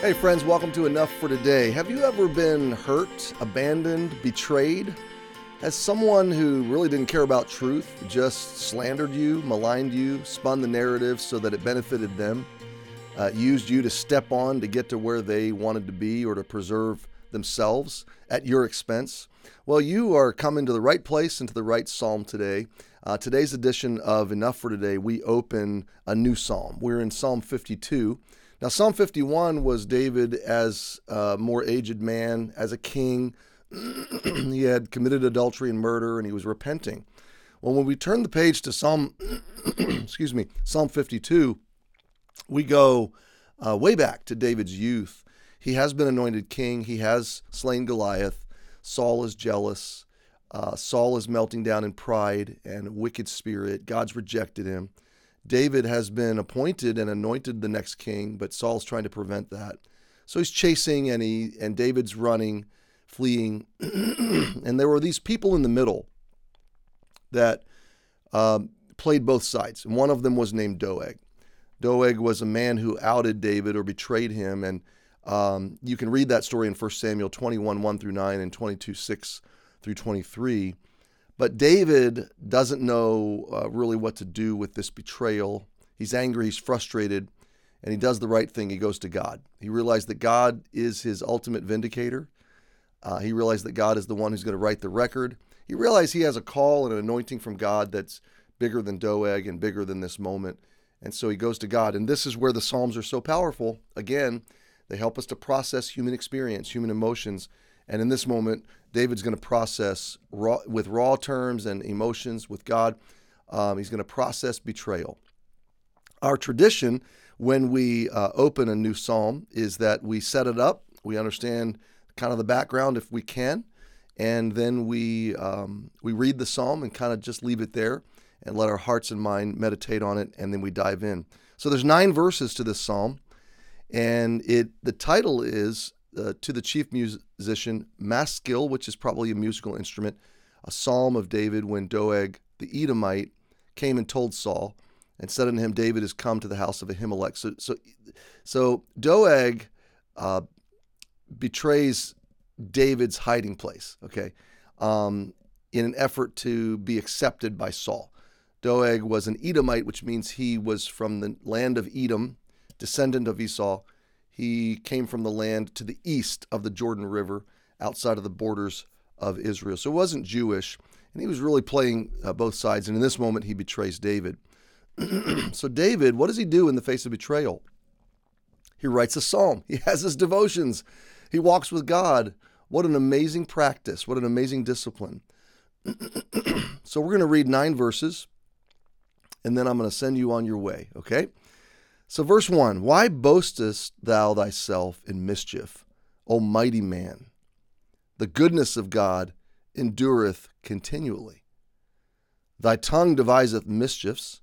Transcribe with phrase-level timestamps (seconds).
[0.00, 1.72] Hey, friends, welcome to Enough for Today.
[1.72, 4.94] Have you ever been hurt, abandoned, betrayed?
[5.60, 10.68] Has someone who really didn't care about truth just slandered you, maligned you, spun the
[10.68, 12.46] narrative so that it benefited them,
[13.16, 16.36] uh, used you to step on to get to where they wanted to be or
[16.36, 19.26] to preserve themselves at your expense?
[19.66, 22.68] Well, you are coming to the right place and to the right psalm today.
[23.02, 26.78] Uh, today's edition of Enough for Today, we open a new psalm.
[26.80, 28.20] We're in Psalm 52.
[28.60, 33.34] Now, Psalm 51 was David as a more aged man, as a king.
[34.24, 37.04] he had committed adultery and murder, and he was repenting.
[37.60, 39.14] Well, when we turn the page to Psalm,
[39.78, 41.58] excuse me, Psalm 52,
[42.48, 43.12] we go
[43.64, 45.24] uh, way back to David's youth.
[45.60, 46.84] He has been anointed king.
[46.84, 48.44] He has slain Goliath.
[48.82, 50.04] Saul is jealous.
[50.50, 53.86] Uh, Saul is melting down in pride and wicked spirit.
[53.86, 54.90] God's rejected him.
[55.48, 59.78] David has been appointed and anointed the next king, but Saul's trying to prevent that.
[60.26, 62.66] So he's chasing and he and David's running,
[63.06, 63.66] fleeing.
[63.80, 66.06] and there were these people in the middle
[67.32, 67.64] that
[68.32, 69.84] um, played both sides.
[69.84, 71.18] And one of them was named Doeg.
[71.80, 74.64] Doeg was a man who outed David or betrayed him.
[74.64, 74.82] And
[75.24, 78.94] um, you can read that story in 1 Samuel 21, 1 through 9, and 22,
[78.94, 79.40] 6
[79.80, 80.74] through 23.
[81.38, 85.66] But David doesn't know uh, really what to do with this betrayal.
[85.96, 87.28] He's angry, he's frustrated,
[87.82, 88.70] and he does the right thing.
[88.70, 89.40] He goes to God.
[89.60, 92.28] He realized that God is his ultimate vindicator.
[93.04, 95.36] Uh, he realized that God is the one who's going to write the record.
[95.68, 98.20] He realized he has a call and an anointing from God that's
[98.58, 100.58] bigger than Doeg and bigger than this moment.
[101.00, 101.94] And so he goes to God.
[101.94, 103.78] And this is where the Psalms are so powerful.
[103.94, 104.42] Again,
[104.88, 107.48] they help us to process human experience, human emotions.
[107.88, 112.64] And in this moment, David's going to process raw, with raw terms and emotions with
[112.64, 112.96] God.
[113.48, 115.18] Um, he's going to process betrayal.
[116.20, 117.02] Our tradition
[117.38, 121.78] when we uh, open a new psalm is that we set it up, we understand
[122.16, 123.64] kind of the background if we can,
[124.16, 128.02] and then we um, we read the psalm and kind of just leave it there
[128.42, 131.24] and let our hearts and mind meditate on it, and then we dive in.
[131.56, 133.20] So there's nine verses to this psalm,
[133.92, 139.34] and it the title is uh, to the chief musician Maskil, which is probably a
[139.34, 140.18] musical instrument,
[140.64, 143.30] a psalm of David when Doeg the Edomite
[143.76, 144.74] came and told Saul
[145.20, 147.36] and said unto him, David has come to the house of Ahimelech.
[147.36, 147.76] So, so,
[148.44, 149.68] so Doeg
[150.16, 150.42] uh,
[151.38, 152.14] betrays
[152.70, 154.32] David's hiding place, okay,
[154.78, 155.34] um,
[155.72, 158.12] in an effort to be accepted by Saul.
[158.60, 162.36] Doeg was an Edomite, which means he was from the land of Edom,
[162.78, 163.82] descendant of Esau
[164.38, 167.44] he came from the land to the east of the Jordan River,
[167.80, 168.86] outside of the borders
[169.18, 169.76] of Israel.
[169.76, 170.78] So it wasn't Jewish,
[171.12, 172.86] and he was really playing uh, both sides.
[172.86, 174.36] And in this moment, he betrays David.
[175.52, 177.62] so, David, what does he do in the face of betrayal?
[178.78, 180.84] He writes a psalm, he has his devotions,
[181.32, 182.32] he walks with God.
[182.68, 185.22] What an amazing practice, what an amazing discipline.
[186.84, 188.28] so, we're going to read nine verses,
[189.44, 191.26] and then I'm going to send you on your way, okay?
[192.10, 195.84] So, verse 1 Why boastest thou thyself in mischief,
[196.26, 197.26] O mighty man?
[198.16, 199.34] The goodness of God
[199.76, 201.44] endureth continually.
[202.58, 204.40] Thy tongue deviseth mischiefs,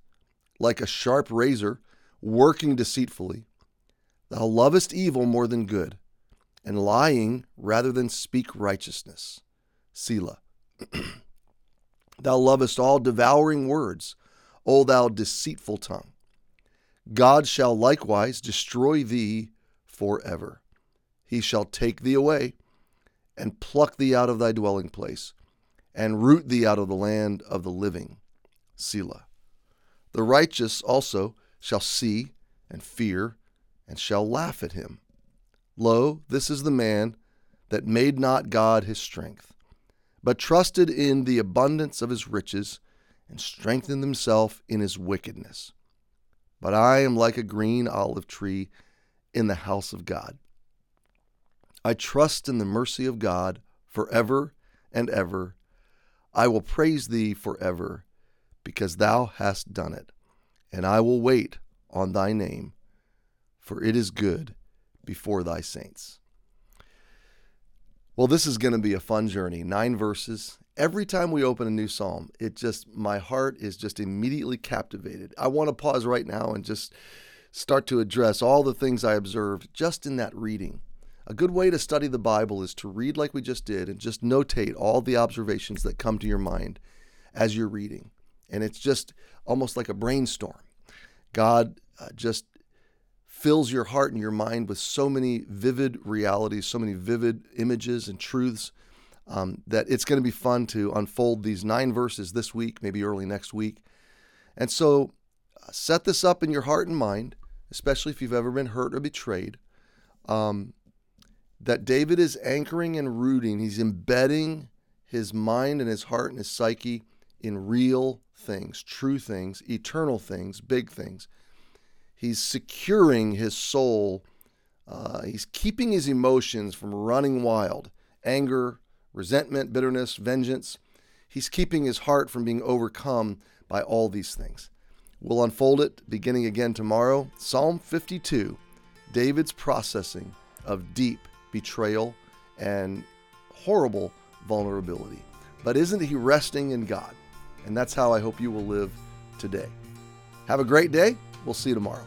[0.60, 1.82] like a sharp razor,
[2.22, 3.48] working deceitfully.
[4.30, 5.98] Thou lovest evil more than good,
[6.64, 9.42] and lying rather than speak righteousness.
[9.92, 10.38] Selah.
[12.22, 14.16] thou lovest all devouring words,
[14.68, 16.12] O thou deceitful tongue.
[17.14, 19.50] God shall likewise destroy thee
[19.86, 20.62] forever.
[21.26, 22.54] He shall take thee away
[23.38, 25.34] and pluck thee out of thy dwelling place
[25.94, 28.18] and root thee out of the land of the living.
[28.76, 29.26] Selah.
[30.14, 32.34] The righteous also shall see
[32.70, 33.38] and fear
[33.88, 35.00] and shall laugh at him.
[35.78, 37.16] Lo, this is the man
[37.70, 39.54] that made not God his strength,
[40.24, 42.80] but trusted in the abundance of his riches
[43.30, 45.74] and strengthened himself in his wickedness
[46.62, 48.70] but I am like a green olive tree
[49.34, 50.38] in the house of God.
[51.84, 54.54] I trust in the mercy of God forever
[54.92, 55.56] and ever.
[56.34, 58.06] I will praise thee forever,
[58.64, 60.12] because thou hast done it,
[60.72, 61.60] and I will wait
[61.90, 62.74] on thy name,
[63.60, 64.56] for it is good
[65.06, 66.20] before thy saints.
[68.18, 69.62] Well, this is going to be a fun journey.
[69.64, 74.00] Nine verses, every time we open a new psalm, it just, my heart is just
[74.00, 75.34] immediately captivated.
[75.38, 76.94] I want to pause right now and just
[77.52, 80.80] start to address all the things I observed just in that reading.
[81.28, 84.00] A good way to study the Bible is to read like we just did and
[84.00, 86.80] just notate all the observations that come to your mind
[87.34, 88.12] as you're reading.
[88.50, 89.14] And it's just
[89.44, 90.62] almost like a brainstorm.
[91.34, 92.46] God uh, just
[93.46, 98.08] fills your heart and your mind with so many vivid realities, so many vivid images
[98.08, 98.72] and truths
[99.28, 103.04] um, that it's going to be fun to unfold these nine verses this week, maybe
[103.04, 103.84] early next week.
[104.58, 105.14] And so
[105.62, 107.36] uh, set this up in your heart and mind,
[107.70, 109.58] especially if you've ever been hurt or betrayed.
[110.28, 110.74] Um,
[111.62, 114.70] that David is anchoring and rooting, he's embedding
[115.06, 117.04] his mind and his heart and his psyche
[117.42, 121.28] in real things, true things, eternal things, big things.
[122.26, 124.24] He's securing his soul.
[124.88, 127.92] Uh, he's keeping his emotions from running wild
[128.24, 128.80] anger,
[129.14, 130.80] resentment, bitterness, vengeance.
[131.30, 133.38] He's keeping his heart from being overcome
[133.68, 134.72] by all these things.
[135.22, 137.30] We'll unfold it beginning again tomorrow.
[137.38, 138.58] Psalm 52,
[139.14, 140.34] David's processing
[140.66, 141.20] of deep
[141.52, 142.16] betrayal
[142.58, 143.04] and
[143.54, 144.12] horrible
[144.48, 145.22] vulnerability.
[145.64, 147.14] But isn't he resting in God?
[147.68, 148.92] And that's how I hope you will live
[149.38, 149.70] today.
[150.48, 151.18] Have a great day.
[151.46, 152.06] We'll see you tomorrow.